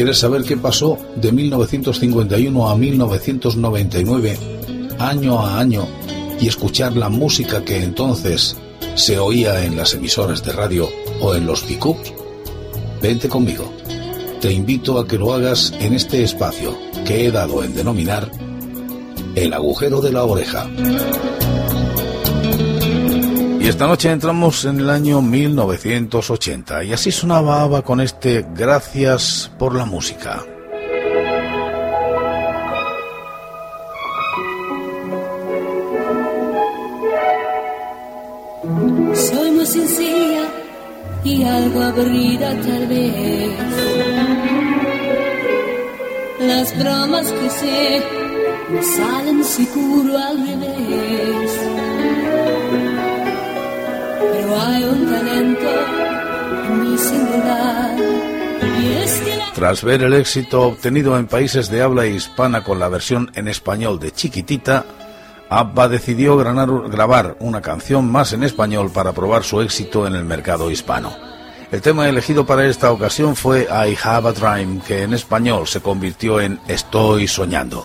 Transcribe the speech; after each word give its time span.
¿Quieres 0.00 0.20
saber 0.20 0.44
qué 0.44 0.56
pasó 0.56 0.96
de 1.16 1.30
1951 1.30 2.70
a 2.70 2.74
1999, 2.74 4.38
año 4.98 5.38
a 5.40 5.60
año, 5.60 5.86
y 6.40 6.48
escuchar 6.48 6.96
la 6.96 7.10
música 7.10 7.62
que 7.62 7.84
entonces 7.84 8.56
se 8.94 9.18
oía 9.18 9.62
en 9.62 9.76
las 9.76 9.92
emisoras 9.92 10.42
de 10.42 10.52
radio 10.52 10.88
o 11.20 11.34
en 11.34 11.44
los 11.44 11.60
pickups? 11.64 12.14
Vente 13.02 13.28
conmigo. 13.28 13.70
Te 14.40 14.50
invito 14.50 14.98
a 14.98 15.06
que 15.06 15.18
lo 15.18 15.34
hagas 15.34 15.74
en 15.80 15.92
este 15.92 16.22
espacio 16.22 16.74
que 17.04 17.26
he 17.26 17.30
dado 17.30 17.62
en 17.62 17.74
denominar 17.74 18.30
el 19.34 19.52
agujero 19.52 20.00
de 20.00 20.12
la 20.12 20.24
oreja. 20.24 20.66
Y 23.60 23.68
esta 23.68 23.86
noche 23.86 24.10
entramos 24.10 24.64
en 24.64 24.80
el 24.80 24.88
año 24.88 25.20
1980 25.20 26.82
y 26.84 26.94
así 26.94 27.12
sonaba 27.12 27.60
Ava 27.60 27.82
con 27.82 28.00
este 28.00 28.46
Gracias 28.54 29.50
por 29.58 29.74
la 29.74 29.84
música. 29.84 30.42
Soy 39.14 39.50
muy 39.50 39.66
sencilla 39.66 40.48
y 41.22 41.44
algo 41.44 41.82
aburrida 41.82 42.58
tal 42.62 42.86
vez. 42.86 43.50
Las 46.40 46.78
bromas 46.78 47.30
que 47.30 47.50
sé 47.50 48.02
salen 48.96 49.44
seguro 49.44 50.16
al 50.16 50.46
revés. 50.46 51.79
Tras 59.54 59.84
ver 59.84 60.02
el 60.02 60.14
éxito 60.14 60.62
obtenido 60.62 61.18
en 61.18 61.26
países 61.26 61.70
de 61.70 61.82
habla 61.82 62.06
hispana 62.06 62.64
con 62.64 62.78
la 62.78 62.88
versión 62.88 63.30
en 63.34 63.46
español 63.46 64.00
de 64.00 64.10
Chiquitita, 64.10 64.86
ABBA 65.50 65.88
decidió 65.88 66.36
grabar 66.36 67.36
una 67.40 67.60
canción 67.60 68.10
más 68.10 68.32
en 68.32 68.42
español 68.42 68.90
para 68.90 69.12
probar 69.12 69.44
su 69.44 69.60
éxito 69.60 70.06
en 70.06 70.14
el 70.14 70.24
mercado 70.24 70.70
hispano. 70.70 71.14
El 71.70 71.82
tema 71.82 72.08
elegido 72.08 72.46
para 72.46 72.66
esta 72.66 72.90
ocasión 72.90 73.36
fue 73.36 73.68
I 73.70 73.98
Have 74.02 74.28
a 74.30 74.32
Dream, 74.32 74.80
que 74.80 75.02
en 75.02 75.12
español 75.12 75.66
se 75.66 75.80
convirtió 75.80 76.40
en 76.40 76.58
Estoy 76.66 77.28
soñando. 77.28 77.84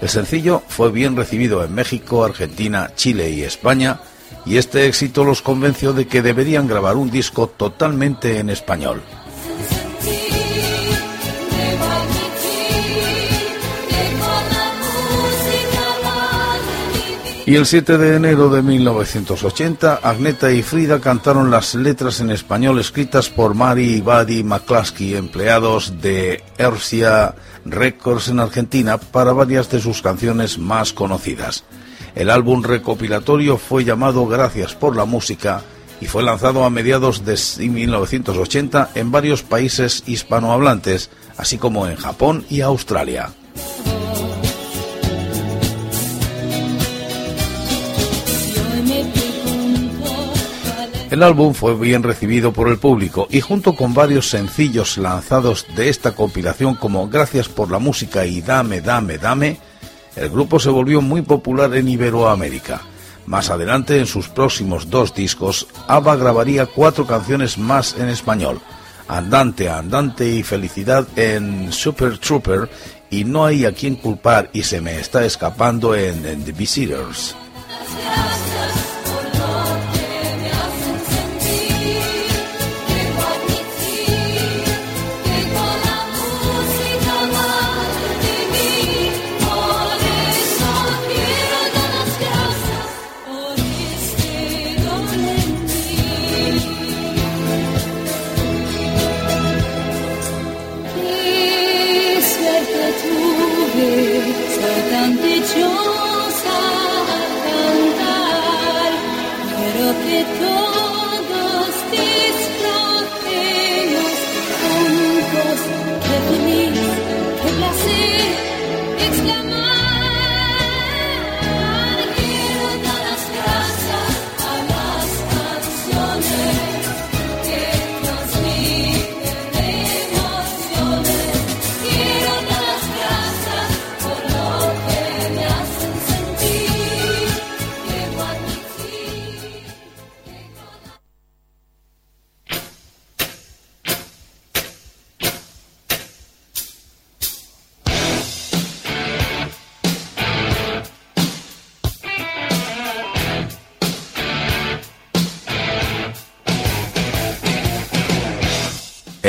El 0.00 0.08
sencillo 0.08 0.62
fue 0.68 0.90
bien 0.90 1.16
recibido 1.16 1.62
en 1.62 1.74
México, 1.74 2.24
Argentina, 2.24 2.92
Chile 2.94 3.28
y 3.30 3.42
España, 3.42 4.00
y 4.46 4.56
este 4.56 4.86
éxito 4.86 5.24
los 5.24 5.42
convenció 5.42 5.92
de 5.92 6.06
que 6.06 6.22
deberían 6.22 6.66
grabar 6.66 6.96
un 6.96 7.10
disco 7.10 7.46
totalmente 7.48 8.38
en 8.38 8.50
español. 8.50 9.02
Y 17.50 17.56
el 17.56 17.66
7 17.66 17.98
de 17.98 18.14
enero 18.14 18.48
de 18.48 18.62
1980, 18.62 19.96
Agneta 20.04 20.52
y 20.52 20.62
Frida 20.62 21.00
cantaron 21.00 21.50
las 21.50 21.74
letras 21.74 22.20
en 22.20 22.30
español 22.30 22.78
escritas 22.78 23.28
por 23.28 23.56
Mari 23.56 23.96
y 23.96 24.00
Buddy 24.00 24.44
McCluskey, 24.44 25.16
empleados 25.16 26.00
de 26.00 26.44
Ercia 26.58 27.34
Records 27.64 28.28
en 28.28 28.38
Argentina, 28.38 28.98
para 28.98 29.32
varias 29.32 29.68
de 29.68 29.80
sus 29.80 30.00
canciones 30.00 30.58
más 30.58 30.92
conocidas. 30.92 31.64
El 32.14 32.30
álbum 32.30 32.62
recopilatorio 32.62 33.56
fue 33.56 33.84
llamado 33.84 34.26
Gracias 34.26 34.74
por 34.74 34.96
la 34.96 35.04
música 35.04 35.62
y 36.00 36.06
fue 36.06 36.22
lanzado 36.22 36.64
a 36.64 36.70
mediados 36.70 37.24
de 37.24 37.36
1980 37.68 38.90
en 38.94 39.12
varios 39.12 39.42
países 39.42 40.02
hispanohablantes, 40.06 41.10
así 41.36 41.58
como 41.58 41.86
en 41.86 41.96
Japón 41.96 42.44
y 42.48 42.62
Australia. 42.62 43.30
El 51.10 51.24
álbum 51.24 51.54
fue 51.54 51.74
bien 51.74 52.04
recibido 52.04 52.52
por 52.52 52.68
el 52.68 52.78
público 52.78 53.26
y 53.30 53.40
junto 53.40 53.74
con 53.74 53.94
varios 53.94 54.30
sencillos 54.30 54.96
lanzados 54.96 55.66
de 55.74 55.88
esta 55.88 56.12
compilación 56.12 56.76
como 56.76 57.08
Gracias 57.08 57.48
por 57.48 57.68
la 57.68 57.80
música 57.80 58.24
y 58.26 58.40
Dame, 58.40 58.80
Dame, 58.80 59.18
Dame, 59.18 59.58
el 60.16 60.30
grupo 60.30 60.58
se 60.58 60.70
volvió 60.70 61.00
muy 61.00 61.22
popular 61.22 61.74
en 61.74 61.88
Iberoamérica. 61.88 62.82
Más 63.26 63.50
adelante, 63.50 63.98
en 63.98 64.06
sus 64.06 64.28
próximos 64.28 64.90
dos 64.90 65.14
discos, 65.14 65.66
ABBA 65.86 66.16
grabaría 66.16 66.66
cuatro 66.66 67.06
canciones 67.06 67.58
más 67.58 67.94
en 67.98 68.08
español. 68.08 68.60
Andante, 69.08 69.68
Andante 69.68 70.28
y 70.28 70.42
Felicidad 70.42 71.06
en 71.16 71.72
Super 71.72 72.18
Trooper 72.18 72.68
y 73.10 73.24
No 73.24 73.44
hay 73.44 73.64
a 73.64 73.72
quien 73.72 73.96
culpar 73.96 74.50
y 74.52 74.62
se 74.62 74.80
me 74.80 74.98
está 74.98 75.24
escapando 75.24 75.94
en, 75.94 76.24
en 76.24 76.44
The 76.44 76.52
Visitors. 76.52 77.36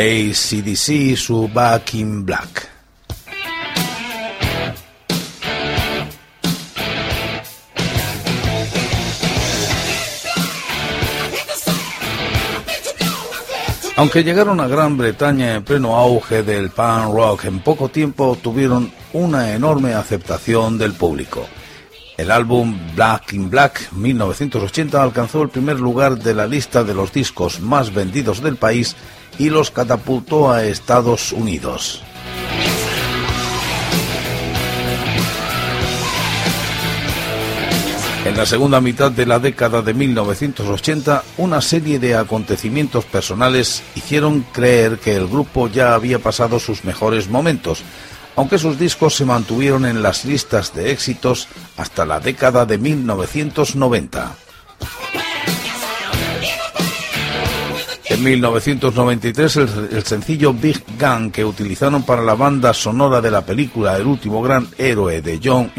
ACDC 0.02 1.16
su 1.16 1.48
Back 1.48 1.94
in 1.94 2.26
Black. 2.26 2.68
Aunque 13.96 14.24
llegaron 14.24 14.60
a 14.60 14.68
Gran 14.68 14.98
Bretaña 14.98 15.54
en 15.54 15.64
pleno 15.64 15.96
auge 15.96 16.42
del 16.42 16.72
punk 16.72 17.14
rock, 17.14 17.46
en 17.46 17.60
poco 17.60 17.90
tiempo 17.90 18.36
tuvieron 18.42 18.92
una 19.14 19.54
enorme 19.54 19.94
aceptación 19.94 20.80
del 20.80 20.94
público. 20.94 21.46
El 22.18 22.32
álbum 22.32 22.76
Black 22.96 23.34
in 23.34 23.52
Black 23.52 23.92
1980 23.92 25.04
alcanzó 25.04 25.44
el 25.44 25.50
primer 25.50 25.80
lugar 25.80 26.18
de 26.18 26.34
la 26.34 26.48
lista 26.48 26.84
de 26.84 26.96
los 26.96 27.14
discos 27.14 27.60
más 27.60 27.94
vendidos 27.94 28.42
del 28.42 28.56
país 28.56 28.96
y 29.38 29.50
los 29.50 29.72
catapultó 29.72 30.52
a 30.52 30.64
Estados 30.64 31.32
Unidos. 31.32 32.04
En 38.24 38.38
la 38.38 38.46
segunda 38.46 38.80
mitad 38.80 39.12
de 39.12 39.26
la 39.26 39.40
década 39.40 39.82
de 39.82 39.96
1980, 39.96 41.24
una 41.38 41.60
serie 41.60 41.98
de 41.98 42.16
acontecimientos 42.16 43.04
personales 43.04 43.82
hicieron 43.96 44.46
creer 44.54 45.00
que 45.00 45.16
el 45.16 45.28
grupo 45.28 45.68
ya 45.68 45.96
había 45.96 46.20
pasado 46.20 46.60
sus 46.60 46.84
mejores 46.84 47.30
momentos, 47.30 47.82
aunque 48.36 48.60
sus 48.60 48.78
discos 48.78 49.16
se 49.16 49.26
mantuvieron 49.26 49.86
en 49.86 50.04
las 50.04 50.24
listas 50.24 50.74
de 50.76 50.92
éxitos 50.92 51.48
hasta 51.78 52.06
la 52.06 52.20
década 52.20 52.68
de 52.68 52.78
1990. 52.78 54.36
En 58.12 58.22
1993 58.24 59.56
el, 59.56 60.04
sencillo 60.04 60.54
Big 60.54 60.84
Gun 61.00 61.32
que 61.32 61.46
utilizaron 61.46 62.04
para 62.04 62.22
la 62.22 62.36
banda 62.36 62.74
sonora 62.74 63.22
de 63.22 63.32
la 63.32 63.46
película 63.46 63.96
El 63.96 64.06
último 64.06 64.42
gran 64.42 64.68
héroe 64.78 65.22
de 65.22 65.40
John 65.42 65.72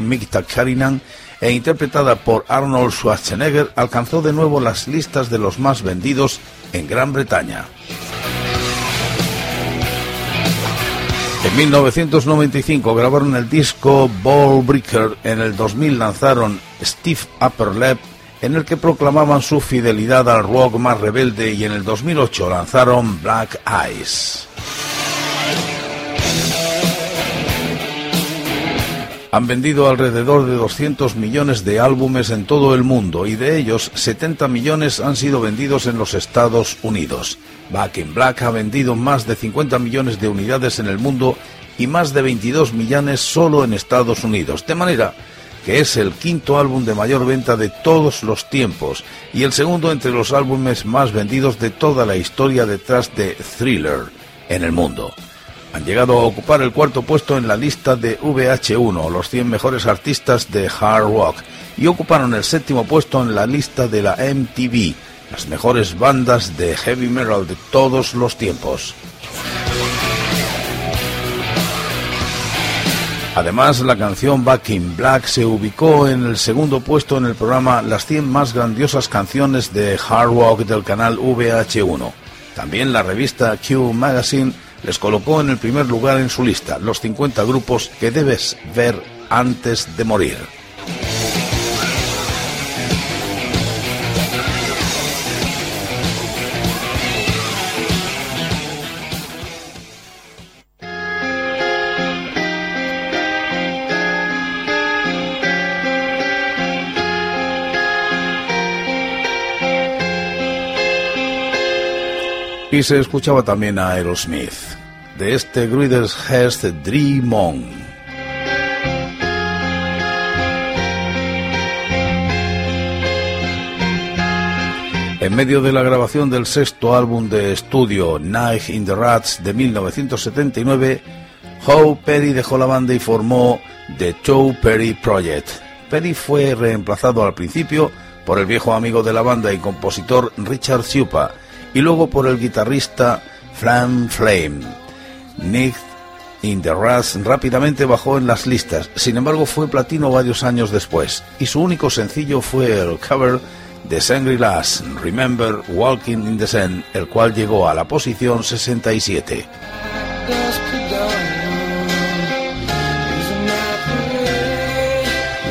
Karinan 0.55 1.03
e 1.43 1.53
interpretada 1.53 2.17
por 2.17 2.47
Arnold 2.49 2.91
Schwarzenegger 2.91 3.73
alcanzó 3.77 4.23
de 4.23 4.33
nuevo 4.33 4.61
las 4.61 4.89
listas 4.89 5.29
de 5.29 5.37
los 5.37 5.59
más 5.59 5.83
vendidos 5.83 6.41
en 6.73 6.89
Gran 6.89 7.13
Bretaña. 7.13 7.67
En 11.45 11.55
1995 11.55 12.95
grabaron 12.95 13.37
el 13.37 13.51
disco 13.51 14.09
Ball 14.23 14.65
Breaker, 14.65 15.19
en 15.23 15.41
el 15.43 15.55
2000 15.55 15.99
lanzaron 15.99 16.59
Steve 16.83 17.21
Upper 17.43 17.75
en 18.43 18.57
el 18.57 18.65
que 18.65 18.77
proclamaban 18.77 19.41
su 19.41 19.61
fidelidad 19.61 20.29
al 20.29 20.43
rock 20.43 20.77
más 20.77 21.01
rebelde 21.01 21.53
y 21.53 21.65
en 21.65 21.73
el 21.73 21.85
2008 21.85 22.51
lanzaron 22.51 23.23
Black 23.23 23.61
Eyes. 23.67 24.49
Han 29.31 29.47
vendido 29.47 29.89
alrededor 29.89 30.45
de 30.45 30.57
200 30.57 31.17
millones 31.17 31.65
de 31.65 31.81
álbumes 31.81 32.29
en 32.31 32.45
todo 32.45 32.75
el 32.75 32.83
mundo 32.83 33.27
y 33.27 33.37
de 33.37 33.57
ellos 33.57 33.91
70 33.95 34.47
millones 34.49 35.01
han 35.01 35.17
sido 35.17 35.41
vendidos 35.41 35.87
en 35.87 35.97
los 35.97 36.13
Estados 36.13 36.77
Unidos. 36.83 37.39
Back 37.71 37.99
in 37.99 38.13
Black 38.13 38.43
ha 38.43 38.51
vendido 38.51 38.95
más 38.97 39.27
de 39.27 39.37
50 39.37 39.79
millones 39.79 40.21
de 40.21 40.29
unidades 40.29 40.81
en 40.81 40.89
el 40.89 40.99
mundo 40.99 41.39
y 41.79 41.87
más 41.87 42.13
de 42.13 42.21
22 42.21 42.75
millones 42.75 43.21
solo 43.21 43.65
en 43.65 43.73
Estados 43.73 44.25
Unidos. 44.25 44.67
De 44.67 44.75
manera 44.75 45.15
que 45.65 45.81
es 45.81 45.97
el 45.97 46.13
quinto 46.13 46.59
álbum 46.59 46.85
de 46.85 46.95
mayor 46.95 47.25
venta 47.25 47.57
de 47.57 47.69
todos 47.69 48.23
los 48.23 48.49
tiempos 48.51 49.05
y 49.33 49.45
el 49.45 49.53
segundo 49.53 49.93
entre 49.93 50.11
los 50.11 50.33
álbumes 50.33 50.85
más 50.85 51.13
vendidos 51.13 51.59
de 51.59 51.71
toda 51.71 52.05
la 52.07 52.17
historia 52.17 52.67
detrás 52.67 53.15
de 53.15 53.37
Thriller 53.59 54.07
en 54.49 54.65
el 54.65 54.73
mundo. 54.73 55.15
Han 55.73 55.85
llegado 55.85 56.19
a 56.19 56.25
ocupar 56.25 56.61
el 56.61 56.73
cuarto 56.73 57.03
puesto 57.03 57.39
en 57.39 57.49
la 57.49 57.57
lista 57.57 57.97
de 57.97 58.21
VH1, 58.21 59.11
los 59.11 59.31
100 59.31 59.49
mejores 59.49 59.87
artistas 59.87 60.51
de 60.51 60.69
hard 60.69 61.05
rock, 61.05 61.37
y 61.79 61.87
ocuparon 61.87 62.35
el 62.35 62.45
séptimo 62.45 62.85
puesto 62.85 63.23
en 63.23 63.35
la 63.35 63.47
lista 63.47 63.89
de 63.89 64.03
la 64.03 64.17
MTV, 64.17 64.95
las 65.31 65.49
mejores 65.49 65.99
bandas 65.99 66.59
de 66.59 66.77
heavy 66.77 67.09
metal 67.09 67.47
de 67.47 67.57
todos 67.71 68.13
los 68.13 68.37
tiempos. 68.37 68.95
Además, 73.35 73.81
la 73.81 73.97
canción 73.97 74.45
Back 74.45 74.69
in 74.71 74.95
Black 74.95 75.25
se 75.25 75.47
ubicó 75.47 76.07
en 76.07 76.27
el 76.27 76.37
segundo 76.37 76.81
puesto 76.81 77.17
en 77.17 77.25
el 77.25 77.35
programa 77.35 77.81
Las 77.81 78.05
100 78.05 78.29
más 78.29 78.53
grandiosas 78.53 79.09
canciones 79.09 79.73
de 79.73 79.99
hard 80.07 80.29
rock 80.29 80.61
del 80.61 80.85
canal 80.85 81.17
VH1. 81.17 82.13
También 82.55 82.93
la 82.93 83.03
revista 83.03 83.57
Q 83.57 83.95
Magazine 83.95 84.53
les 84.83 84.99
colocó 84.99 85.41
en 85.41 85.49
el 85.49 85.57
primer 85.57 85.87
lugar 85.87 86.19
en 86.19 86.29
su 86.29 86.45
lista 86.45 86.79
los 86.79 87.01
50 87.01 87.43
grupos 87.45 87.91
que 87.99 88.11
debes 88.11 88.59
ver 88.77 89.03
antes 89.31 89.97
de 89.97 90.05
morir. 90.05 90.62
Y 112.73 112.83
se 112.83 112.99
escuchaba 112.99 113.43
también 113.43 113.79
a 113.79 113.91
Aerosmith, 113.91 114.51
de 115.19 115.35
este 115.35 115.67
Greatest 115.67 116.31
Hest 116.31 116.65
Dream 116.65 117.31
On. 117.31 117.67
En 125.21 125.35
medio 125.37 125.61
de 125.61 125.71
la 125.71 125.83
grabación 125.83 126.31
del 126.31 126.47
sexto 126.47 126.97
álbum 126.97 127.29
de 127.29 127.53
estudio 127.53 128.19
Night 128.19 128.71
in 128.71 128.87
the 128.87 128.95
Rats 128.95 129.45
de 129.45 129.53
1979, 129.53 131.03
Howe 131.67 131.99
Perry 132.03 132.33
dejó 132.33 132.57
la 132.57 132.65
banda 132.65 132.95
y 132.95 132.99
formó 132.99 133.61
The 133.99 134.17
Joe 134.27 134.57
Perry 134.63 134.95
Project. 134.95 135.51
Perry 135.91 136.15
fue 136.15 136.55
reemplazado 136.55 137.23
al 137.23 137.35
principio 137.35 137.93
por 138.25 138.39
el 138.39 138.47
viejo 138.47 138.73
amigo 138.73 139.03
de 139.03 139.13
la 139.13 139.21
banda 139.21 139.53
y 139.53 139.59
compositor 139.59 140.33
Richard 140.39 140.85
Supa, 140.85 141.33
y 141.75 141.81
luego 141.81 142.09
por 142.09 142.27
el 142.27 142.39
guitarrista 142.39 143.23
Flam 143.55 144.09
Flame. 144.09 144.61
Nick 145.39 145.75
in 146.43 146.61
the 146.61 146.73
Rust 146.73 147.17
rápidamente 147.17 147.85
bajó 147.85 148.19
en 148.19 148.27
las 148.27 148.47
listas, 148.47 148.91
sin 148.97 149.17
embargo 149.17 149.47
fue 149.47 149.69
platino 149.69 150.11
varios 150.11 150.43
años 150.43 150.71
después, 150.71 151.23
y 151.39 151.47
su 151.47 151.61
único 151.61 151.91
sencillo 151.91 152.41
fue 152.41 152.81
el 152.81 152.99
cover 152.99 153.41
de 153.89 154.01
Sangry 154.01 154.39
Lass, 154.39 154.83
Remember 155.03 155.63
Walking 155.69 156.19
in 156.19 156.39
the 156.39 156.47
Sun, 156.47 156.85
el 156.95 157.09
cual 157.09 157.35
llegó 157.35 157.69
a 157.69 157.75
la 157.75 157.85
posición 157.85 158.43
67. 158.43 159.47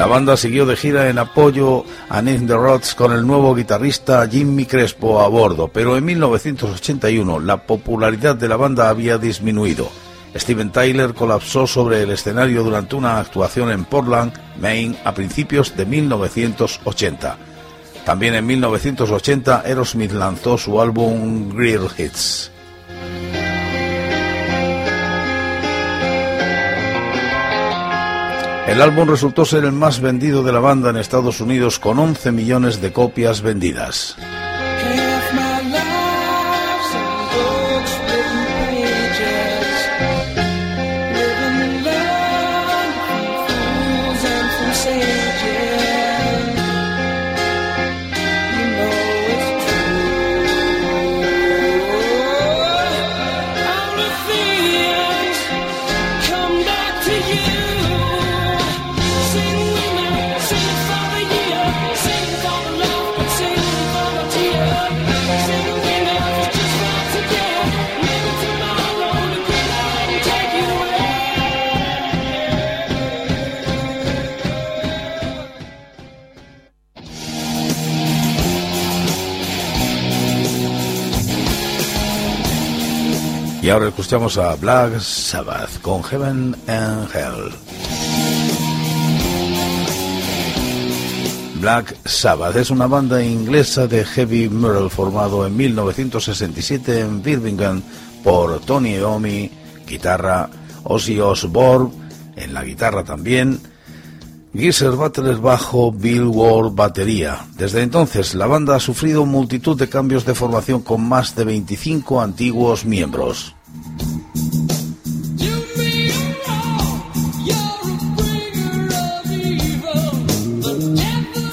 La 0.02 0.08
banda 0.08 0.36
siguió 0.36 0.66
de 0.66 0.76
gira 0.76 1.10
en 1.10 1.20
apoyo 1.20 1.86
a 2.10 2.24
Nick 2.24 2.48
the 2.48 2.56
Rods 2.56 2.96
con 2.96 3.12
el 3.12 3.28
nuevo 3.28 3.54
guitarrista 3.54 4.28
Jimmy 4.28 4.66
Crespo 4.66 5.22
a 5.22 5.28
bordo, 5.28 5.68
pero 5.68 5.96
en 5.96 6.04
1981 6.04 7.40
la 7.40 7.68
popularidad 7.68 8.36
de 8.36 8.48
la 8.48 8.56
banda 8.56 8.90
había 8.90 9.20
disminuido. 9.20 9.92
Steven 10.36 10.72
Tyler 10.72 11.14
colapsó 11.14 11.68
sobre 11.68 12.02
el 12.02 12.10
escenario 12.10 12.64
durante 12.64 12.96
una 12.96 13.20
actuación 13.20 13.70
en 13.70 13.86
Portland, 13.86 14.34
Maine, 14.60 14.98
a 15.04 15.14
principios 15.14 15.78
de 15.78 15.86
1980. 15.86 17.38
También 18.04 18.34
en 18.34 18.48
1980 18.48 19.62
Aerosmith 19.64 20.14
lanzó 20.14 20.58
su 20.58 20.82
álbum 20.82 21.56
Grill 21.56 21.88
Hits. 21.96 22.51
El 28.72 28.82
álbum 28.82 29.06
resultó 29.06 29.44
ser 29.44 29.66
el 29.66 29.74
más 29.74 30.00
vendido 30.00 30.44
de 30.44 30.54
la 30.54 30.62
banda 30.62 30.92
en 30.92 30.96
Estados 30.96 31.42
Unidos 31.42 31.78
con 31.78 32.00
11 32.00 32.32
millones 32.32 32.80
de 32.80 32.94
copias 32.94 33.42
vendidas. 33.42 34.16
Ahora 83.72 83.88
escuchamos 83.88 84.38
a 84.38 84.54
Black 84.56 85.00
Sabbath 85.00 85.80
con 85.82 86.04
Heaven 86.04 86.56
and 86.68 87.10
Hell. 87.16 87.52
Black 91.62 91.96
Sabbath 92.06 92.58
es 92.58 92.70
una 92.70 92.88
banda 92.88 93.24
inglesa 93.24 93.88
de 93.88 94.04
heavy 94.04 94.50
metal 94.50 94.90
formado 94.90 95.48
en 95.48 95.56
1967 95.56 97.00
en 97.00 97.24
Birmingham 97.24 97.82
por 98.26 98.60
Tony 98.60 98.96
Iommi, 98.96 99.50
guitarra, 99.88 100.50
Ozzy 100.84 101.22
Osbourne 101.22 101.92
en 102.36 102.54
la 102.54 102.66
guitarra 102.66 103.06
también, 103.06 103.62
Geezer 104.54 104.92
Butler 104.92 105.38
bajo, 105.38 105.94
Bill 105.94 106.26
Ward 106.26 106.72
batería. 106.74 107.46
Desde 107.58 107.84
entonces, 107.84 108.36
la 108.36 108.48
banda 108.48 108.76
ha 108.76 108.80
sufrido 108.82 109.26
multitud 109.26 109.78
de 109.78 109.88
cambios 109.88 110.26
de 110.26 110.36
formación 110.36 110.82
con 110.82 111.08
más 111.08 111.36
de 111.36 111.46
25 111.46 112.22
antiguos 112.22 112.84
miembros. 112.84 113.56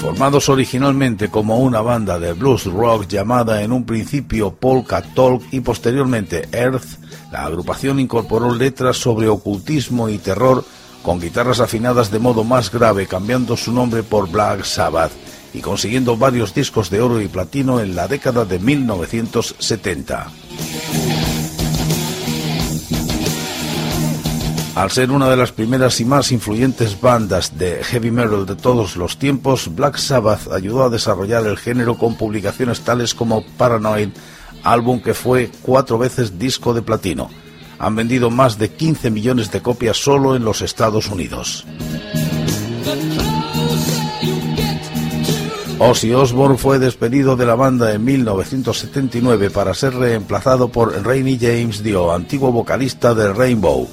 Formados 0.01 0.49
originalmente 0.49 1.29
como 1.29 1.59
una 1.59 1.81
banda 1.81 2.19
de 2.19 2.33
blues 2.33 2.65
rock 2.65 3.07
llamada 3.07 3.63
en 3.63 3.73
un 3.73 3.85
principio 3.85 4.53
Polka 4.55 5.03
Talk 5.03 5.43
y 5.53 5.61
posteriormente 5.61 6.49
Earth, 6.51 6.99
la 7.31 7.45
agrupación 7.45 8.01
incorporó 8.01 8.55
letras 8.55 8.97
sobre 8.97 9.29
ocultismo 9.29 10.09
y 10.09 10.19
terror 10.19 10.65
con 11.03 11.21
guitarras 11.21 11.61
afinadas 11.61 12.11
de 12.11 12.19
modo 12.19 12.43
más 12.43 12.71
grave, 12.71 13.07
cambiando 13.07 13.57
su 13.57 13.71
nombre 13.73 14.03
por 14.03 14.31
Black 14.31 14.65
Sabbath 14.65 15.13
y 15.55 15.61
consiguiendo 15.61 16.17
varios 16.17 16.55
discos 16.55 16.91
de 16.91 17.01
oro 17.01 17.21
y 17.21 17.29
platino 17.29 17.81
en 17.81 17.95
la 17.95 18.09
década 18.09 18.45
de 18.45 18.59
1970. 18.59 20.27
Al 24.79 24.93
ser 24.93 25.11
una 25.11 25.29
de 25.29 25.37
las 25.37 25.51
primeras 25.51 26.01
y 26.01 26.05
más 26.05 26.31
influyentes 26.31 27.01
bandas 27.01 27.59
de 27.59 27.83
heavy 27.83 28.13
metal 28.13 28.47
de 28.47 28.55
todos 28.55 28.95
los 28.95 29.19
tiempos, 29.19 29.75
Black 29.75 29.97
Sabbath 29.97 30.53
ayudó 30.53 30.85
a 30.85 30.89
desarrollar 30.89 31.45
el 31.49 31.57
género 31.57 31.99
con 31.99 32.15
publicaciones 32.15 32.83
tales 32.83 33.13
como 33.13 33.45
Paranoid, 33.57 34.11
álbum 34.63 35.03
que 35.03 35.15
fue 35.15 35.51
cuatro 35.63 35.99
veces 35.99 36.39
disco 36.39 36.75
de 36.75 36.83
platino. 36.83 37.29
Han 37.81 37.97
vendido 37.97 38.31
más 38.31 38.57
de 38.57 38.71
15 38.71 39.11
millones 39.11 39.51
de 39.51 39.63
copias 39.63 39.97
solo 39.97 40.37
en 40.37 40.45
los 40.45 40.63
Estados 40.63 41.09
Unidos. 41.09 41.67
Ozzy 45.81 46.15
Osbourne 46.15 46.57
fue 46.57 46.79
despedido 46.79 47.35
de 47.35 47.47
la 47.47 47.57
banda 47.57 47.93
en 47.93 48.05
1979 48.05 49.51
para 49.51 49.75
ser 49.75 49.97
reemplazado 49.97 50.69
por 50.69 51.05
Rainy 51.05 51.37
James 51.37 51.83
Dio, 51.83 52.13
antiguo 52.13 52.53
vocalista 52.53 53.13
de 53.13 53.33
Rainbow. 53.33 53.89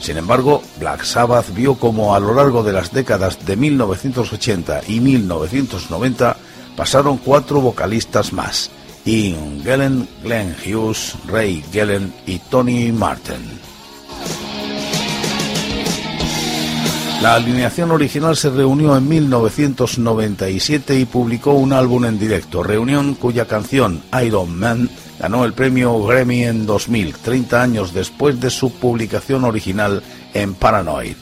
Sin 0.00 0.16
embargo, 0.16 0.62
Black 0.78 1.04
Sabbath 1.04 1.52
vio 1.54 1.74
como 1.74 2.14
a 2.14 2.20
lo 2.20 2.34
largo 2.34 2.62
de 2.62 2.72
las 2.72 2.92
décadas 2.92 3.44
de 3.44 3.56
1980 3.56 4.82
y 4.88 5.00
1990 5.00 6.36
pasaron 6.76 7.18
cuatro 7.18 7.60
vocalistas 7.60 8.32
más, 8.32 8.70
Ian 9.04 9.60
Gillen, 9.62 10.08
Glenn 10.22 10.54
Hughes, 10.64 11.14
Ray 11.26 11.64
Gillen 11.72 12.12
y 12.26 12.38
Tony 12.38 12.92
Martin. 12.92 13.68
La 17.20 17.34
alineación 17.34 17.90
original 17.90 18.36
se 18.36 18.48
reunió 18.48 18.96
en 18.96 19.08
1997 19.08 21.00
y 21.00 21.04
publicó 21.04 21.52
un 21.54 21.72
álbum 21.72 22.04
en 22.04 22.16
directo, 22.16 22.62
reunión 22.62 23.14
cuya 23.14 23.46
canción 23.46 24.02
Iron 24.22 24.56
Man 24.56 24.88
ganó 25.18 25.44
el 25.44 25.52
premio 25.52 26.02
Grammy 26.04 26.44
en 26.44 26.66
2000, 26.66 27.14
30 27.14 27.62
años 27.62 27.92
después 27.92 28.40
de 28.40 28.50
su 28.50 28.72
publicación 28.72 29.44
original 29.44 30.02
en 30.34 30.54
Paranoid. 30.54 31.16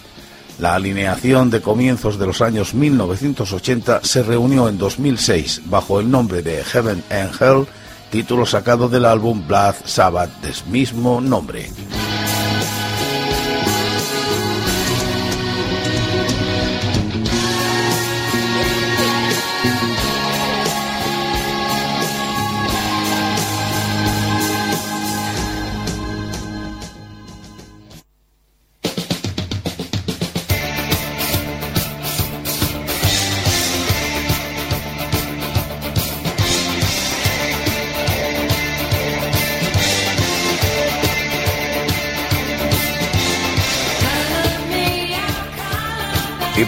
La 0.59 0.75
alineación 0.75 1.51
de 1.51 1.61
comienzos 1.61 2.19
de 2.19 2.27
los 2.27 2.41
años 2.41 2.73
1980 2.75 4.01
se 4.03 4.23
reunió 4.23 4.69
en 4.69 4.79
2006 4.79 5.63
bajo 5.67 6.01
el 6.01 6.11
nombre 6.11 6.43
de 6.43 6.65
Heaven 6.65 7.03
and 7.11 7.31
Hell, 7.41 7.67
título 8.11 8.47
sacado 8.47 8.89
del 8.89 9.05
álbum 9.05 9.47
Blood 9.47 9.75
Sabbath 9.85 10.41
del 10.41 10.55
mismo 10.71 11.21
nombre. 11.21 11.71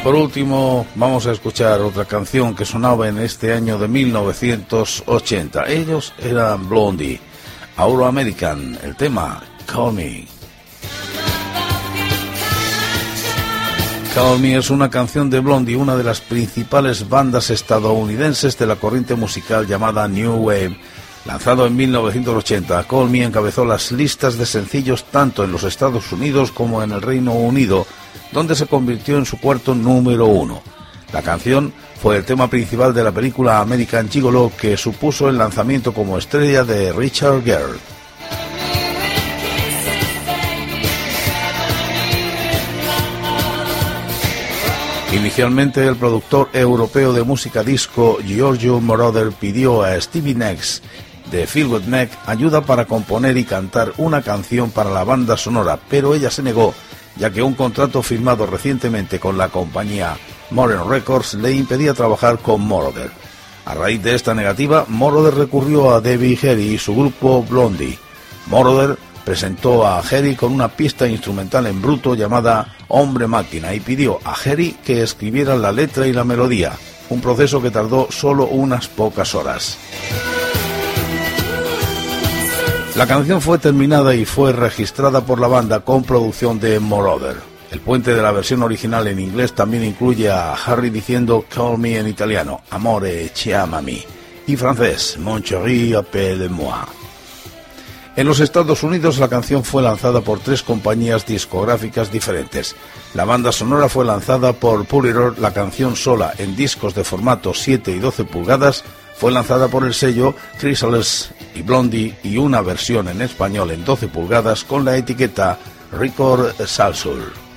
Por 0.08 0.16
último, 0.16 0.86
vamos 0.94 1.26
a 1.26 1.32
escuchar 1.32 1.82
otra 1.82 2.06
canción 2.06 2.56
que 2.56 2.64
sonaba 2.64 3.08
en 3.08 3.18
este 3.18 3.52
año 3.52 3.78
de 3.78 3.88
1980. 3.88 5.68
Ellos 5.68 6.14
eran 6.18 6.66
Blondie, 6.66 7.20
Euro 7.76 8.06
American, 8.06 8.78
el 8.82 8.96
tema 8.96 9.42
Call 9.66 9.92
Me. 9.92 10.26
Call 14.14 14.38
Me 14.38 14.56
es 14.56 14.70
una 14.70 14.88
canción 14.88 15.28
de 15.28 15.40
Blondie, 15.40 15.76
una 15.76 15.94
de 15.94 16.04
las 16.04 16.22
principales 16.22 17.06
bandas 17.06 17.50
estadounidenses 17.50 18.56
de 18.56 18.64
la 18.64 18.76
corriente 18.76 19.14
musical 19.14 19.66
llamada 19.66 20.08
New 20.08 20.36
Wave. 20.36 20.80
Lanzado 21.28 21.66
en 21.66 21.76
1980, 21.76 22.84
Call 22.84 23.10
Me 23.10 23.22
encabezó 23.22 23.62
las 23.66 23.92
listas 23.92 24.38
de 24.38 24.46
sencillos 24.46 25.04
tanto 25.04 25.44
en 25.44 25.52
los 25.52 25.62
Estados 25.62 26.10
Unidos 26.10 26.50
como 26.50 26.82
en 26.82 26.90
el 26.90 27.02
Reino 27.02 27.34
Unido 27.34 27.86
donde 28.32 28.54
se 28.54 28.66
convirtió 28.66 29.18
en 29.18 29.26
su 29.26 29.38
cuarto 29.38 29.74
número 29.74 30.24
uno. 30.24 30.62
La 31.12 31.20
canción 31.20 31.74
fue 32.00 32.16
el 32.16 32.24
tema 32.24 32.48
principal 32.48 32.94
de 32.94 33.04
la 33.04 33.12
película 33.12 33.60
American 33.60 34.08
Gigolo 34.08 34.50
que 34.58 34.78
supuso 34.78 35.28
el 35.28 35.36
lanzamiento 35.36 35.92
como 35.92 36.16
estrella 36.16 36.64
de 36.64 36.94
Richard 36.94 37.44
Gere. 37.44 37.78
Inicialmente 45.12 45.86
el 45.86 45.96
productor 45.96 46.48
europeo 46.54 47.12
de 47.12 47.22
música 47.22 47.62
disco 47.62 48.18
Giorgio 48.24 48.80
Moroder 48.80 49.32
pidió 49.32 49.82
a 49.82 50.00
Stevie 50.00 50.34
Nicks 50.34 50.82
de 51.30 51.46
Mac 51.86 52.10
ayuda 52.26 52.62
para 52.62 52.86
componer 52.86 53.36
y 53.36 53.44
cantar 53.44 53.92
una 53.98 54.22
canción 54.22 54.70
para 54.70 54.90
la 54.90 55.04
banda 55.04 55.36
sonora, 55.36 55.78
pero 55.88 56.14
ella 56.14 56.30
se 56.30 56.42
negó 56.42 56.74
ya 57.18 57.30
que 57.30 57.42
un 57.42 57.54
contrato 57.54 58.02
firmado 58.02 58.46
recientemente 58.46 59.18
con 59.18 59.36
la 59.36 59.48
compañía 59.48 60.16
Modern 60.50 60.88
Records 60.88 61.34
le 61.34 61.52
impedía 61.52 61.92
trabajar 61.92 62.38
con 62.38 62.62
Moroder. 62.62 63.10
A 63.66 63.74
raíz 63.74 64.02
de 64.02 64.14
esta 64.14 64.34
negativa, 64.34 64.86
Moroder 64.88 65.34
recurrió 65.34 65.90
a 65.90 66.00
Debbie 66.00 66.38
Harry 66.42 66.74
y 66.74 66.78
su 66.78 66.94
grupo 66.94 67.42
Blondie. 67.42 67.98
Moroder 68.46 68.96
presentó 69.24 69.86
a 69.86 69.98
Harry 69.98 70.36
con 70.36 70.52
una 70.52 70.68
pista 70.68 71.06
instrumental 71.06 71.66
en 71.66 71.82
bruto 71.82 72.14
llamada 72.14 72.74
Hombre 72.88 73.26
Máquina 73.26 73.74
y 73.74 73.80
pidió 73.80 74.20
a 74.24 74.32
Harry 74.32 74.76
que 74.82 75.02
escribiera 75.02 75.54
la 75.54 75.70
letra 75.70 76.06
y 76.06 76.14
la 76.14 76.24
melodía, 76.24 76.72
un 77.10 77.20
proceso 77.20 77.60
que 77.60 77.70
tardó 77.70 78.08
solo 78.10 78.46
unas 78.46 78.88
pocas 78.88 79.34
horas. 79.34 79.76
La 82.98 83.06
canción 83.06 83.40
fue 83.40 83.58
terminada 83.58 84.12
y 84.16 84.24
fue 84.24 84.52
registrada 84.52 85.20
por 85.20 85.38
la 85.38 85.46
banda 85.46 85.78
con 85.84 86.02
producción 86.02 86.58
de 86.58 86.80
Moroder. 86.80 87.36
El 87.70 87.78
puente 87.78 88.12
de 88.12 88.20
la 88.20 88.32
versión 88.32 88.60
original 88.64 89.06
en 89.06 89.20
inglés 89.20 89.52
también 89.52 89.84
incluye 89.84 90.28
a 90.28 90.54
Harry 90.54 90.90
diciendo 90.90 91.44
Call 91.48 91.78
me 91.78 91.96
en 91.96 92.08
italiano, 92.08 92.62
Amore 92.70 93.30
chiamami, 93.32 94.04
y 94.48 94.56
francés, 94.56 95.16
Mon 95.20 95.40
chéri 95.44 95.94
appelle-moi. 95.94 96.88
En 98.16 98.26
los 98.26 98.40
Estados 98.40 98.82
Unidos 98.82 99.18
la 99.18 99.28
canción 99.28 99.62
fue 99.62 99.80
lanzada 99.80 100.20
por 100.20 100.40
tres 100.40 100.64
compañías 100.64 101.24
discográficas 101.24 102.10
diferentes. 102.10 102.74
La 103.14 103.24
banda 103.24 103.52
sonora 103.52 103.88
fue 103.88 104.04
lanzada 104.04 104.54
por 104.54 104.86
Polydor, 104.86 105.38
la 105.38 105.52
canción 105.52 105.94
sola 105.94 106.34
en 106.36 106.56
discos 106.56 106.96
de 106.96 107.04
formato 107.04 107.54
7 107.54 107.92
y 107.92 108.00
12 108.00 108.24
pulgadas 108.24 108.82
fue 109.18 109.32
lanzada 109.32 109.66
por 109.66 109.84
el 109.84 109.94
sello 109.94 110.34
Chrysalis 110.58 111.30
y 111.54 111.62
Blondie 111.62 112.14
y 112.22 112.38
una 112.38 112.60
versión 112.62 113.08
en 113.08 113.20
español 113.20 113.72
en 113.72 113.84
12 113.84 114.08
pulgadas 114.08 114.62
con 114.62 114.84
la 114.84 114.96
etiqueta 114.96 115.58
Record 115.90 116.54
Salsoul. 116.64 117.47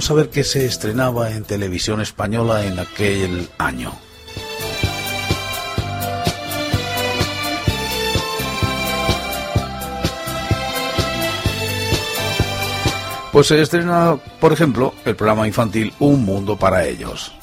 Vamos 0.00 0.12
a 0.12 0.14
ver 0.14 0.30
qué 0.30 0.44
se 0.44 0.64
estrenaba 0.64 1.30
en 1.32 1.44
televisión 1.44 2.00
española 2.00 2.64
en 2.64 2.78
aquel 2.78 3.50
año. 3.58 3.92
Pues 13.30 13.48
se 13.48 13.60
estrena, 13.60 14.16
por 14.40 14.54
ejemplo, 14.54 14.94
el 15.04 15.16
programa 15.16 15.46
infantil 15.46 15.92
Un 15.98 16.24
Mundo 16.24 16.56
para 16.56 16.86
Ellos. 16.86 17.34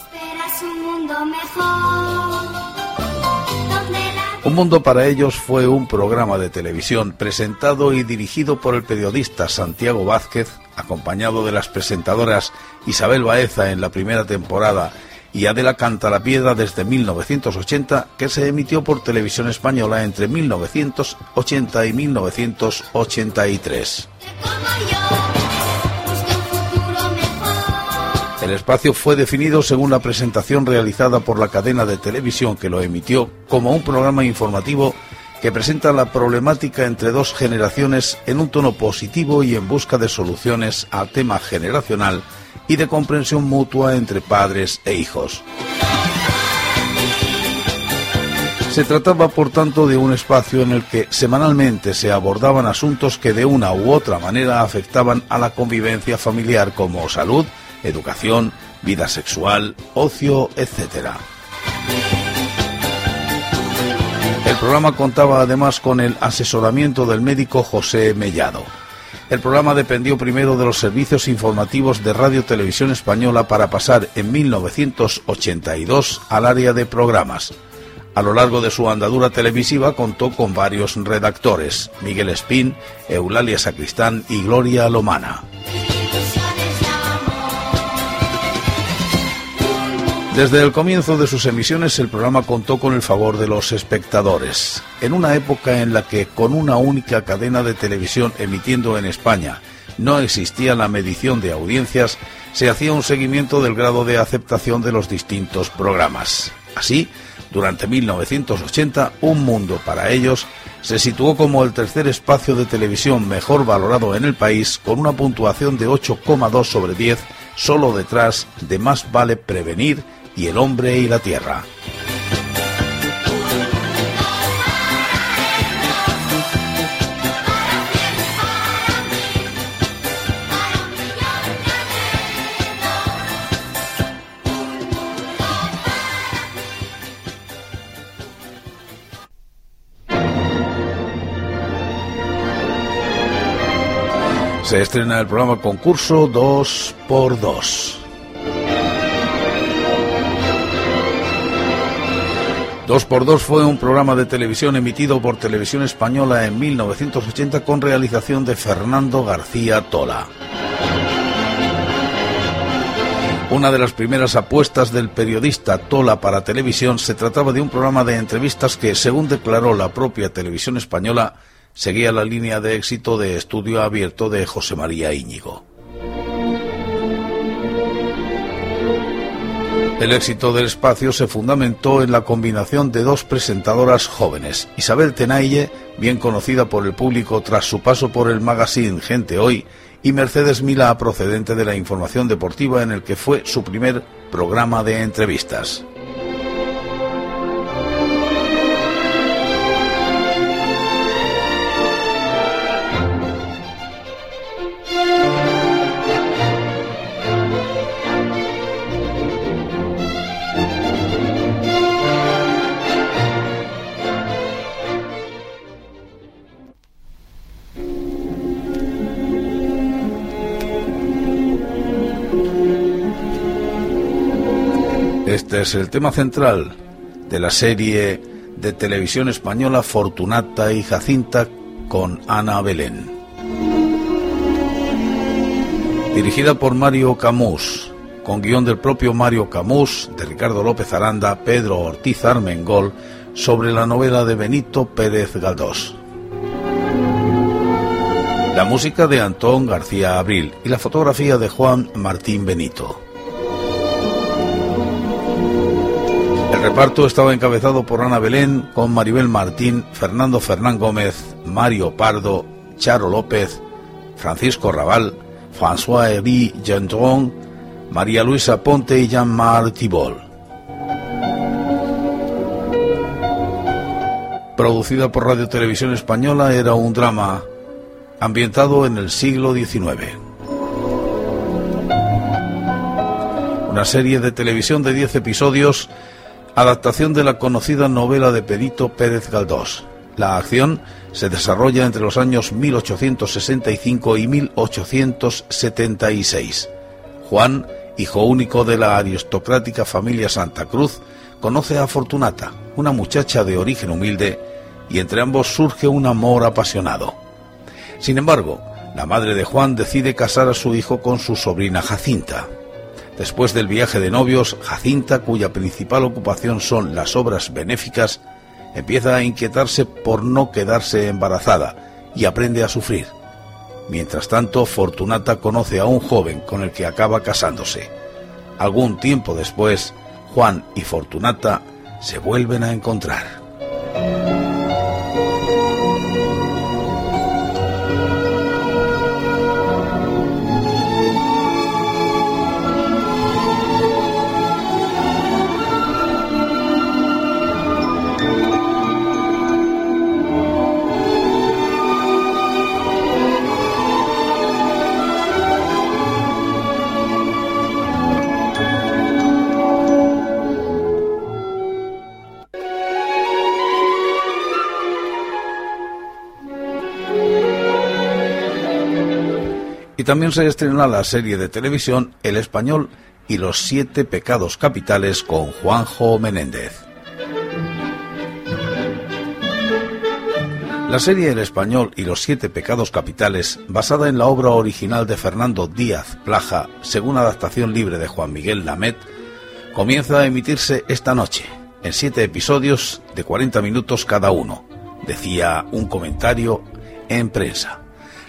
Un 4.44 4.56
Mundo 4.56 4.82
para 4.82 5.06
Ellos 5.06 5.36
fue 5.36 5.68
un 5.68 5.88
programa 5.88 6.40
de 6.40 6.50
televisión 6.50 7.12
presentado 7.12 7.94
y 7.94 8.02
dirigido 8.02 8.60
por 8.60 8.74
el 8.74 8.82
periodista 8.82 9.48
Santiago 9.48 10.06
Vázquez 10.06 10.50
acompañado 10.78 11.46
de 11.46 11.52
las 11.52 11.68
presentadoras 11.68 12.54
Isabel 12.86 13.24
Baeza 13.24 13.72
en 13.72 13.82
la 13.82 13.90
primera 13.90 14.24
temporada 14.24 14.94
y 15.34 15.46
Adela 15.46 15.74
Canta 15.76 16.10
la 16.10 16.24
Piedra 16.24 16.56
desde 16.56 16.86
1980, 16.86 18.08
que 18.18 18.30
se 18.30 18.48
emitió 18.48 18.82
por 18.84 19.04
televisión 19.04 19.50
española 19.50 20.04
entre 20.04 20.30
1980 20.30 21.86
y 21.86 21.94
1983. 21.94 24.10
El 28.42 28.50
espacio 28.52 28.94
fue 28.94 29.18
definido 29.18 29.62
según 29.62 29.92
la 29.92 30.00
presentación 30.00 30.66
realizada 30.66 31.20
por 31.20 31.38
la 31.38 31.50
cadena 31.50 31.86
de 31.86 31.98
televisión 31.98 32.56
que 32.56 32.70
lo 32.70 32.82
emitió 32.82 33.30
como 33.50 33.76
un 33.76 33.82
programa 33.82 34.24
informativo 34.24 34.96
que 35.42 35.52
presenta 35.52 35.92
la 35.92 36.12
problemática 36.12 36.86
entre 36.86 37.12
dos 37.12 37.34
generaciones 37.34 38.18
en 38.26 38.40
un 38.40 38.50
tono 38.50 38.74
positivo 38.74 39.44
y 39.44 39.56
en 39.56 39.68
busca 39.68 39.98
de 39.98 40.10
soluciones 40.10 40.88
al 40.92 41.10
tema 41.10 41.40
generacional 41.40 42.24
y 42.68 42.76
de 42.76 42.88
comprensión 42.88 43.44
mutua 43.44 43.96
entre 43.96 44.22
padres 44.22 44.82
e 44.86 44.94
hijos. 44.94 45.44
Se 48.72 48.84
trataba, 48.84 49.28
por 49.30 49.50
tanto, 49.50 49.88
de 49.88 49.98
un 49.98 50.14
espacio 50.14 50.62
en 50.62 50.72
el 50.72 50.84
que 50.84 51.08
semanalmente 51.10 51.96
se 51.96 52.12
abordaban 52.12 52.68
asuntos 52.68 53.18
que 53.18 53.34
de 53.34 53.44
una 53.44 53.74
u 53.74 53.92
otra 53.92 54.20
manera 54.20 54.62
afectaban 54.62 55.24
a 55.30 55.40
la 55.40 55.50
convivencia 55.50 56.18
familiar 56.18 56.74
como 56.76 57.10
salud, 57.10 57.46
educación, 57.84 58.52
vida 58.84 59.08
sexual, 59.08 59.76
ocio, 59.96 60.52
etc. 60.56 61.18
El 64.48 64.56
programa 64.56 64.94
contaba 64.94 65.42
además 65.42 65.82
con 65.82 66.00
el 66.00 66.16
asesoramiento 66.22 67.06
del 67.06 67.20
médico 67.20 67.64
José 67.64 68.14
Mellado. 68.14 68.64
El 69.30 69.42
programa 69.42 69.76
dependió 69.76 70.18
primero 70.18 70.56
de 70.56 70.64
los 70.64 70.78
servicios 70.78 71.28
informativos 71.28 72.02
de 72.02 72.14
Radio 72.14 72.46
Televisión 72.46 72.90
Española 72.92 73.50
para 73.50 73.70
pasar 73.70 74.08
en 74.16 74.32
1982 74.32 76.22
al 76.30 76.46
área 76.46 76.72
de 76.72 76.86
programas. 76.86 77.54
A 78.16 78.22
lo 78.22 78.34
largo 78.34 78.62
de 78.62 78.72
su 78.72 78.90
andadura 78.90 79.32
televisiva 79.32 79.98
contó 79.98 80.32
con 80.32 80.54
varios 80.54 80.96
redactores, 80.96 81.92
Miguel 82.02 82.30
Espín, 82.30 82.74
Eulalia 83.10 83.60
Sacristán 83.60 84.24
y 84.30 84.44
Gloria 84.44 84.88
Lomana. 84.90 85.44
Desde 90.38 90.62
el 90.62 90.72
comienzo 90.72 91.18
de 91.18 91.26
sus 91.26 91.48
emisiones 91.48 91.98
el 91.98 92.10
programa 92.10 92.44
contó 92.44 92.78
con 92.78 92.94
el 92.94 93.02
favor 93.02 93.40
de 93.40 93.48
los 93.48 93.72
espectadores. 93.72 94.84
En 95.02 95.14
una 95.14 95.34
época 95.34 95.82
en 95.82 95.94
la 95.94 96.08
que 96.08 96.28
con 96.28 96.54
una 96.54 96.78
única 96.78 97.24
cadena 97.24 97.64
de 97.64 97.74
televisión 97.74 98.32
emitiendo 98.38 99.00
en 99.00 99.06
España 99.06 99.62
no 99.98 100.20
existía 100.20 100.76
la 100.76 100.90
medición 100.90 101.42
de 101.42 101.54
audiencias, 101.54 102.20
se 102.54 102.70
hacía 102.70 102.94
un 102.94 103.02
seguimiento 103.02 103.64
del 103.64 103.74
grado 103.74 104.06
de 104.06 104.20
aceptación 104.20 104.84
de 104.84 104.92
los 104.92 105.10
distintos 105.10 105.72
programas. 105.72 106.52
Así, 106.76 107.10
durante 107.50 107.88
1980, 107.88 109.14
Un 109.22 109.44
Mundo 109.44 109.82
para 109.84 110.12
ellos 110.12 110.46
se 110.84 111.00
situó 111.00 111.36
como 111.36 111.64
el 111.64 111.74
tercer 111.74 112.08
espacio 112.08 112.54
de 112.54 112.66
televisión 112.66 113.28
mejor 113.28 113.66
valorado 113.66 114.14
en 114.14 114.24
el 114.24 114.36
país 114.36 114.80
con 114.86 115.00
una 115.00 115.14
puntuación 115.14 115.80
de 115.80 115.88
8,2 115.88 116.64
sobre 116.66 116.94
10, 116.94 117.18
solo 117.56 117.98
detrás 117.98 118.46
de 118.62 118.78
Más 118.78 119.12
vale 119.12 119.36
prevenir 119.36 120.04
y 120.38 120.46
el 120.46 120.58
hombre 120.58 121.00
y 121.00 121.08
la 121.08 121.20
tierra. 121.20 121.66
Se 144.64 144.82
estrena 144.82 145.22
el 145.22 145.28
programa 145.28 145.62
concurso 145.62 146.28
2 146.28 147.97
x 152.88 153.06
2 153.06 153.10
2x2 153.10 153.40
fue 153.40 153.66
un 153.66 153.78
programa 153.78 154.16
de 154.16 154.26
televisión 154.26 154.78
emitido 154.78 155.22
por 155.22 155.36
Televisión 155.36 155.84
Española 155.84 156.46
en 156.46 156.58
1980 156.58 157.66
con 157.66 157.82
realización 157.82 158.46
de 158.46 158.56
Fernando 158.56 159.26
García 159.26 159.82
Tola. 159.82 160.26
Una 163.50 163.72
de 163.72 163.80
las 163.80 163.92
primeras 163.92 164.38
apuestas 164.38 164.94
del 164.94 165.10
periodista 165.10 165.78
Tola 165.78 166.22
para 166.22 166.46
televisión 166.46 166.98
se 166.98 167.14
trataba 167.14 167.52
de 167.52 167.60
un 167.60 167.70
programa 167.70 168.06
de 168.06 168.16
entrevistas 168.16 168.78
que, 168.78 168.96
según 168.96 169.28
declaró 169.28 169.74
la 169.74 169.94
propia 169.94 170.32
televisión 170.32 170.78
española, 170.78 171.36
seguía 171.74 172.14
la 172.14 172.24
línea 172.24 172.62
de 172.62 172.76
éxito 172.76 173.18
de 173.18 173.36
estudio 173.36 173.82
abierto 173.82 174.30
de 174.30 174.46
José 174.46 174.78
María 174.78 175.14
Íñigo. 175.14 175.77
El 180.00 180.14
éxito 180.14 180.54
del 180.54 180.68
espacio 180.68 181.12
se 181.12 181.26
fundamentó 181.26 182.04
en 182.04 182.12
la 182.12 182.22
combinación 182.22 182.92
de 182.92 183.02
dos 183.02 183.24
presentadoras 183.24 184.06
jóvenes, 184.06 184.68
Isabel 184.78 185.16
Tenaille, 185.16 185.72
bien 185.98 186.18
conocida 186.18 186.70
por 186.70 186.86
el 186.86 186.94
público 186.94 187.42
tras 187.42 187.66
su 187.66 187.82
paso 187.82 188.10
por 188.10 188.30
el 188.30 188.40
magazine 188.40 189.02
Gente 189.02 189.40
Hoy, 189.40 189.66
y 190.04 190.14
Mercedes 190.14 190.62
Milá, 190.62 190.96
procedente 191.00 191.56
de 191.56 191.66
la 191.66 191.76
información 191.76 192.28
deportiva 192.28 192.84
en 192.84 192.92
el 192.92 193.02
que 193.02 193.16
fue 193.16 193.42
su 193.44 193.64
primer 193.64 194.04
programa 194.32 194.84
de 194.84 195.02
entrevistas. 195.02 195.84
Es 225.58 225.74
el 225.74 225.90
tema 225.90 226.12
central 226.12 226.72
de 227.32 227.40
la 227.40 227.50
serie 227.50 228.22
de 228.58 228.74
televisión 228.74 229.28
española 229.28 229.82
Fortunata 229.82 230.72
y 230.72 230.84
Jacinta 230.84 231.48
con 231.90 232.22
Ana 232.28 232.62
Belén. 232.62 233.10
Dirigida 236.14 236.54
por 236.54 236.76
Mario 236.76 237.18
Camus, 237.18 237.92
con 238.24 238.40
guion 238.40 238.66
del 238.66 238.78
propio 238.78 239.16
Mario 239.16 239.50
Camus, 239.50 240.12
de 240.16 240.26
Ricardo 240.26 240.62
López 240.62 240.94
Aranda, 240.94 241.44
Pedro 241.44 241.80
Ortiz 241.80 242.24
Armengol, 242.24 242.94
sobre 243.34 243.72
la 243.72 243.88
novela 243.88 244.26
de 244.26 244.36
Benito 244.36 244.86
Pérez 244.86 245.38
Galdós. 245.38 245.96
La 248.56 248.64
música 248.64 249.08
de 249.08 249.22
Antón 249.22 249.66
García 249.66 250.20
Abril 250.20 250.54
y 250.64 250.70
la 250.70 250.78
fotografía 250.78 251.40
de 251.40 251.50
Juan 251.50 251.90
Martín 251.96 252.46
Benito. 252.46 253.07
El 256.58 256.64
reparto 256.64 257.06
estaba 257.06 257.36
encabezado 257.36 257.86
por 257.86 258.02
Ana 258.02 258.18
Belén, 258.18 258.68
con 258.74 258.92
Maribel 258.92 259.30
Martín, 259.30 259.86
Fernando 259.94 260.40
Fernán 260.40 260.80
Gómez, 260.80 261.36
Mario 261.46 261.96
Pardo, 261.96 262.46
Charo 262.78 263.10
López, 263.10 263.62
Francisco 264.16 264.72
Raval, 264.72 265.14
François-Henri 265.58 266.56
Gendron, 266.66 267.32
María 267.92 268.24
Luisa 268.24 268.64
Ponte 268.64 269.00
y 269.00 269.08
Jean-Marc 269.08 269.76
Thibol. 269.76 270.18
Producida 274.58 275.12
por 275.12 275.28
Radio 275.28 275.48
Televisión 275.48 275.94
Española, 275.94 276.56
era 276.56 276.74
un 276.74 276.92
drama 276.92 277.44
ambientado 278.20 278.88
en 278.88 278.98
el 278.98 279.12
siglo 279.12 279.54
XIX. 279.54 280.18
Una 283.70 283.86
serie 283.86 284.20
de 284.20 284.32
televisión 284.32 284.82
de 284.82 284.94
10 284.94 285.18
episodios 285.18 285.88
adaptación 286.58 287.14
de 287.14 287.24
la 287.24 287.38
conocida 287.38 287.88
novela 287.88 288.32
de 288.32 288.42
Perito 288.42 288.90
Pérez 288.90 289.30
Galdós. 289.30 289.84
La 290.16 290.38
acción 290.38 290.82
se 291.12 291.30
desarrolla 291.30 291.86
entre 291.86 292.02
los 292.02 292.18
años 292.18 292.52
1865 292.52 294.18
y 294.18 294.28
1876. 294.28 296.70
Juan, 297.30 297.68
hijo 297.96 298.24
único 298.24 298.66
de 298.66 298.76
la 298.76 298.98
aristocrática 298.98 299.86
familia 299.86 300.30
Santa 300.30 300.66
Cruz, 300.66 301.00
conoce 301.40 301.78
a 301.78 301.86
Fortunata, 301.86 302.54
una 302.76 302.92
muchacha 302.92 303.44
de 303.44 303.56
origen 303.56 303.92
humilde, 303.92 304.40
y 304.90 304.98
entre 304.98 305.22
ambos 305.22 305.54
surge 305.54 305.88
un 305.88 306.08
amor 306.08 306.44
apasionado. 306.44 307.14
Sin 308.00 308.18
embargo, 308.18 308.60
la 308.96 309.06
madre 309.06 309.36
de 309.36 309.44
Juan 309.44 309.76
decide 309.76 310.16
casar 310.16 310.50
a 310.50 310.56
su 310.56 310.74
hijo 310.74 311.04
con 311.04 311.20
su 311.20 311.36
sobrina 311.36 311.84
Jacinta. 311.84 312.48
Después 313.18 313.54
del 313.54 313.68
viaje 313.68 314.00
de 314.00 314.12
novios, 314.12 314.58
Jacinta, 314.62 315.20
cuya 315.20 315.52
principal 315.52 316.06
ocupación 316.06 316.62
son 316.62 316.94
las 316.94 317.16
obras 317.16 317.52
benéficas, 317.52 318.22
empieza 318.76 319.16
a 319.16 319.24
inquietarse 319.24 319.86
por 319.86 320.24
no 320.24 320.52
quedarse 320.52 321.08
embarazada 321.08 322.12
y 322.16 322.26
aprende 322.26 322.64
a 322.64 322.70
sufrir. 322.70 323.08
Mientras 323.90 324.28
tanto, 324.28 324.66
Fortunata 324.66 325.38
conoce 325.38 325.80
a 325.80 325.86
un 325.86 326.00
joven 326.00 326.42
con 326.42 326.62
el 326.62 326.72
que 326.72 326.86
acaba 326.86 327.24
casándose. 327.24 327.90
Algún 328.60 329.00
tiempo 329.00 329.34
después, 329.34 329.94
Juan 330.36 330.64
y 330.76 330.82
Fortunata 330.82 331.62
se 332.02 332.20
vuelven 332.20 332.64
a 332.64 332.72
encontrar. 332.72 334.37
También 370.08 370.32
se 370.32 370.48
estrena 370.48 370.88
la 370.88 371.04
serie 371.04 371.36
de 371.36 371.50
televisión 371.50 372.16
El 372.24 372.38
Español 372.38 372.88
y 373.28 373.40
los 373.40 373.60
siete 373.60 374.06
pecados 374.06 374.56
capitales 374.56 375.22
con 375.22 375.52
Juanjo 375.52 376.18
Menéndez. 376.18 376.80
La 380.90 381.00
serie 381.00 381.32
El 381.32 381.40
Español 381.40 381.92
y 381.98 382.06
los 382.06 382.22
siete 382.22 382.50
pecados 382.50 382.90
capitales, 382.90 383.60
basada 383.68 384.08
en 384.08 384.18
la 384.18 384.28
obra 384.28 384.52
original 384.52 385.06
de 385.08 385.18
Fernando 385.18 385.68
Díaz 385.68 386.18
Plaja, 386.24 386.70
según 386.80 387.18
adaptación 387.18 387.74
libre 387.74 387.98
de 387.98 388.08
Juan 388.08 388.32
Miguel 388.32 388.66
Lamet, 388.66 388.96
comienza 389.74 390.22
a 390.22 390.26
emitirse 390.26 390.86
esta 390.88 391.16
noche, 391.16 391.44
en 391.84 391.92
siete 391.92 392.24
episodios 392.24 393.02
de 393.14 393.26
40 393.26 393.62
minutos 393.62 394.06
cada 394.06 394.32
uno, 394.32 394.66
decía 395.06 395.66
un 395.74 395.86
comentario 395.88 396.64
en 397.10 397.30
prensa. 397.30 397.82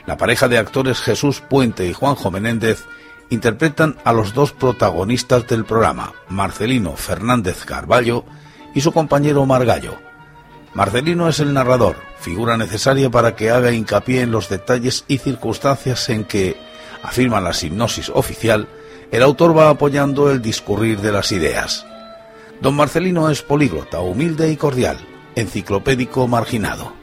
La 0.08 0.16
pareja 0.16 0.48
de 0.48 0.56
actores 0.56 1.02
Jesús 1.02 1.42
Puente 1.42 1.86
y 1.86 1.92
Juanjo 1.92 2.30
Menéndez 2.30 2.86
interpretan 3.28 3.98
a 4.04 4.14
los 4.14 4.32
dos 4.32 4.52
protagonistas 4.52 5.46
del 5.46 5.66
programa, 5.66 6.14
Marcelino 6.30 6.96
Fernández 6.96 7.66
Carballo 7.66 8.24
y 8.74 8.80
su 8.80 8.90
compañero 8.92 9.44
Margallo. 9.44 9.98
Marcelino 10.72 11.28
es 11.28 11.40
el 11.40 11.52
narrador, 11.52 11.96
figura 12.20 12.56
necesaria 12.56 13.10
para 13.10 13.36
que 13.36 13.50
haga 13.50 13.70
hincapié 13.70 14.22
en 14.22 14.30
los 14.30 14.48
detalles 14.48 15.04
y 15.08 15.18
circunstancias 15.18 16.08
en 16.08 16.24
que, 16.24 16.56
afirma 17.02 17.42
la 17.42 17.52
hipnosis 17.52 18.08
oficial, 18.08 18.66
el 19.12 19.22
autor 19.22 19.54
va 19.54 19.68
apoyando 19.68 20.30
el 20.30 20.40
discurrir 20.40 21.02
de 21.02 21.12
las 21.12 21.32
ideas. 21.32 21.84
Don 22.62 22.74
Marcelino 22.74 23.28
es 23.28 23.42
políglota, 23.42 24.00
humilde 24.00 24.50
y 24.50 24.56
cordial, 24.56 24.96
enciclopédico 25.34 26.26
marginado 26.26 26.96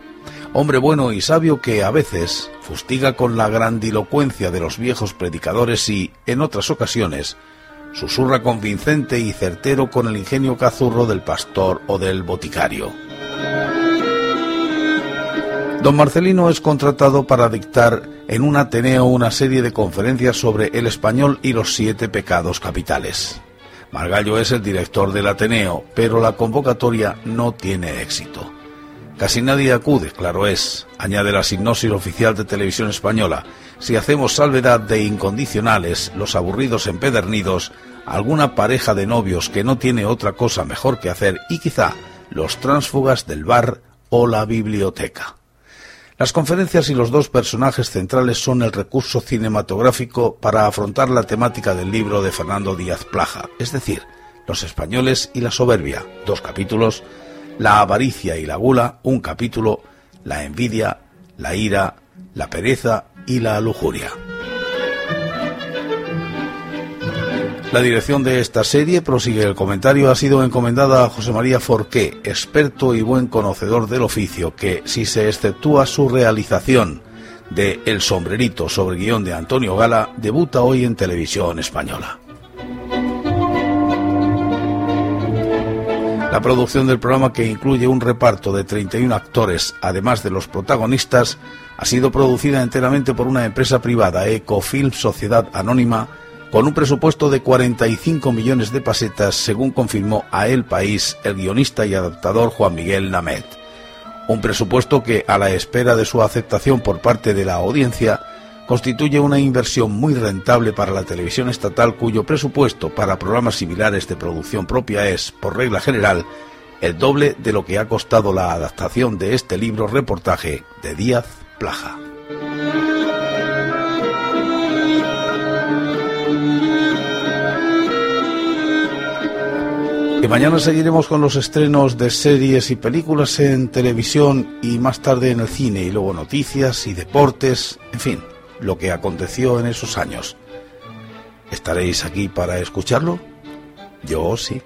hombre 0.57 0.77
bueno 0.77 1.11
y 1.11 1.19
sabio 1.19 1.59
que 1.59 1.83
a 1.83 1.91
veces 1.91 2.49
fustiga 2.61 3.17
con 3.17 3.35
la 3.35 3.49
grandilocuencia 3.49 4.51
de 4.51 4.61
los 4.61 4.77
viejos 4.77 5.13
predicadores 5.13 5.89
y, 5.89 6.11
en 6.25 6.39
otras 6.39 6.69
ocasiones, 6.69 7.35
susurra 7.93 8.41
convincente 8.41 9.19
y 9.19 9.33
certero 9.33 9.89
con 9.89 10.07
el 10.07 10.15
ingenio 10.15 10.55
cazurro 10.55 11.05
del 11.05 11.21
pastor 11.21 11.81
o 11.87 11.99
del 11.99 12.23
boticario. 12.23 12.93
Don 15.83 15.97
Marcelino 15.97 16.49
es 16.49 16.61
contratado 16.61 17.27
para 17.27 17.49
dictar 17.49 18.03
en 18.29 18.41
un 18.41 18.55
Ateneo 18.55 19.03
una 19.03 19.31
serie 19.31 19.61
de 19.61 19.73
conferencias 19.73 20.37
sobre 20.37 20.67
el 20.67 20.87
español 20.87 21.37
y 21.41 21.51
los 21.51 21.75
siete 21.75 22.07
pecados 22.07 22.61
capitales. 22.61 23.41
Margallo 23.91 24.37
es 24.39 24.51
el 24.51 24.63
director 24.63 25.11
del 25.11 25.27
Ateneo, 25.27 25.83
pero 25.93 26.21
la 26.21 26.31
convocatoria 26.31 27.17
no 27.25 27.51
tiene 27.51 28.01
éxito. 28.01 28.55
Casi 29.17 29.41
nadie 29.41 29.71
acude, 29.71 30.11
claro 30.11 30.45
es, 30.45 30.87
añade 30.97 31.31
la 31.31 31.41
hipnosis 31.49 31.91
oficial 31.91 32.35
de 32.35 32.43
televisión 32.43 32.89
española. 32.89 33.45
Si 33.79 33.95
hacemos 33.95 34.35
salvedad 34.35 34.81
de 34.81 35.03
incondicionales, 35.03 36.11
los 36.17 36.35
aburridos 36.35 36.87
empedernidos, 36.87 37.71
alguna 38.05 38.55
pareja 38.55 38.93
de 38.93 39.07
novios 39.07 39.49
que 39.49 39.63
no 39.63 39.77
tiene 39.77 40.05
otra 40.05 40.33
cosa 40.33 40.65
mejor 40.65 40.99
que 40.99 41.09
hacer 41.09 41.39
y 41.49 41.59
quizá 41.59 41.93
los 42.29 42.57
tránsfugas 42.57 43.25
del 43.25 43.45
bar 43.45 43.81
o 44.09 44.27
la 44.27 44.43
biblioteca. 44.43 45.37
Las 46.17 46.33
conferencias 46.33 46.89
y 46.89 46.93
los 46.93 47.09
dos 47.09 47.29
personajes 47.29 47.89
centrales 47.89 48.37
son 48.43 48.63
el 48.63 48.73
recurso 48.73 49.21
cinematográfico 49.21 50.35
para 50.35 50.67
afrontar 50.67 51.09
la 51.09 51.23
temática 51.23 51.73
del 51.73 51.89
libro 51.89 52.21
de 52.21 52.31
Fernando 52.31 52.75
Díaz 52.75 53.05
Plaja, 53.05 53.49
es 53.59 53.71
decir, 53.71 54.03
los 54.45 54.63
españoles 54.63 55.31
y 55.33 55.39
la 55.39 55.51
soberbia, 55.51 56.05
dos 56.25 56.41
capítulos 56.41 57.03
la 57.59 57.79
avaricia 57.79 58.37
y 58.37 58.45
la 58.45 58.55
gula, 58.55 58.99
un 59.03 59.19
capítulo, 59.19 59.81
la 60.23 60.43
envidia, 60.43 60.99
la 61.37 61.55
ira, 61.55 61.95
la 62.33 62.49
pereza 62.49 63.05
y 63.25 63.39
la 63.39 63.59
lujuria. 63.61 64.11
La 67.71 67.81
dirección 67.81 68.23
de 68.23 68.39
esta 68.39 68.63
serie, 68.63 69.01
prosigue 69.01 69.43
el 69.43 69.53
comentario, 69.53 70.09
ha 70.09 70.15
sido 70.15 70.43
encomendada 70.43 71.03
a 71.03 71.09
José 71.09 71.33
María 71.33 71.59
Forqué, 71.59 72.21
experto 72.23 72.95
y 72.95 73.01
buen 73.01 73.27
conocedor 73.27 73.89
del 73.89 74.03
oficio, 74.03 74.55
que, 74.55 74.81
si 74.85 75.05
se 75.05 75.27
exceptúa 75.27 75.85
su 75.85 76.07
realización 76.07 77.01
de 77.49 77.81
El 77.85 77.99
sombrerito 77.99 78.69
sobre 78.69 78.97
guion 78.97 79.25
de 79.25 79.33
Antonio 79.33 79.75
Gala, 79.75 80.09
debuta 80.15 80.61
hoy 80.61 80.85
en 80.85 80.95
televisión 80.95 81.59
española. 81.59 82.19
La 86.35 86.41
producción 86.41 86.85
del 86.85 86.99
programa, 86.99 87.31
que 87.31 87.47
incluye 87.47 87.87
un 87.87 88.01
reparto 88.01 88.51
de 88.51 88.65
31 88.65 89.15
actores, 89.15 89.73
además 89.79 90.21
de 90.21 90.31
los 90.31 90.49
protagonistas, 90.49 91.37
ha 91.77 91.85
sido 91.85 92.11
producida 92.11 92.61
enteramente 92.61 93.13
por 93.13 93.27
una 93.27 93.45
empresa 93.45 93.81
privada, 93.81 94.27
Ecofilm 94.27 94.91
Sociedad 94.91 95.47
Anónima, 95.53 96.09
con 96.51 96.67
un 96.67 96.73
presupuesto 96.73 97.29
de 97.29 97.41
45 97.41 98.33
millones 98.33 98.73
de 98.73 98.81
pesetas, 98.81 99.35
según 99.35 99.71
confirmó 99.71 100.25
a 100.29 100.49
El 100.49 100.65
País 100.65 101.15
el 101.23 101.35
guionista 101.35 101.85
y 101.85 101.95
adaptador 101.95 102.49
Juan 102.49 102.75
Miguel 102.75 103.13
Lamet. 103.13 103.45
Un 104.27 104.41
presupuesto 104.41 105.03
que, 105.03 105.23
a 105.29 105.37
la 105.37 105.51
espera 105.51 105.95
de 105.95 106.03
su 106.03 106.21
aceptación 106.21 106.81
por 106.81 106.99
parte 106.99 107.33
de 107.33 107.45
la 107.45 107.53
audiencia, 107.53 108.19
constituye 108.67 109.19
una 109.19 109.39
inversión 109.39 109.91
muy 109.91 110.13
rentable 110.13 110.73
para 110.73 110.91
la 110.91 111.03
televisión 111.03 111.49
estatal 111.49 111.95
cuyo 111.95 112.23
presupuesto 112.23 112.93
para 112.93 113.19
programas 113.19 113.55
similares 113.55 114.07
de 114.07 114.15
producción 114.15 114.65
propia 114.65 115.07
es, 115.09 115.31
por 115.31 115.57
regla 115.57 115.79
general, 115.79 116.25
el 116.81 116.97
doble 116.97 117.35
de 117.39 117.53
lo 117.53 117.65
que 117.65 117.79
ha 117.79 117.87
costado 117.87 118.33
la 118.33 118.53
adaptación 118.53 119.17
de 119.17 119.33
este 119.33 119.57
libro 119.57 119.87
reportaje 119.87 120.63
de 120.81 120.95
Díaz 120.95 121.25
Plaja. 121.59 121.97
Y 130.21 130.27
mañana 130.27 130.57
seguiremos 130.57 131.07
con 131.07 131.21
los 131.21 131.35
estrenos 131.35 131.99
de 131.99 132.09
series 132.09 132.71
y 132.71 132.75
películas 132.75 133.39
en 133.39 133.67
televisión 133.67 134.57
y 134.63 134.79
más 134.79 134.99
tarde 134.99 135.29
en 135.29 135.41
el 135.41 135.47
cine 135.47 135.83
y 135.83 135.91
luego 135.91 136.13
noticias 136.13 136.87
y 136.87 136.95
deportes, 136.95 137.77
en 137.93 137.99
fin, 137.99 138.19
lo 138.59 138.77
que 138.77 138.91
aconteció 138.91 139.59
en 139.59 139.67
esos 139.67 139.97
años. 139.97 140.37
¿Estaréis 141.51 142.05
aquí 142.05 142.27
para 142.27 142.59
escucharlo? 142.59 143.19
Yo 144.03 144.37
sí. 144.37 144.61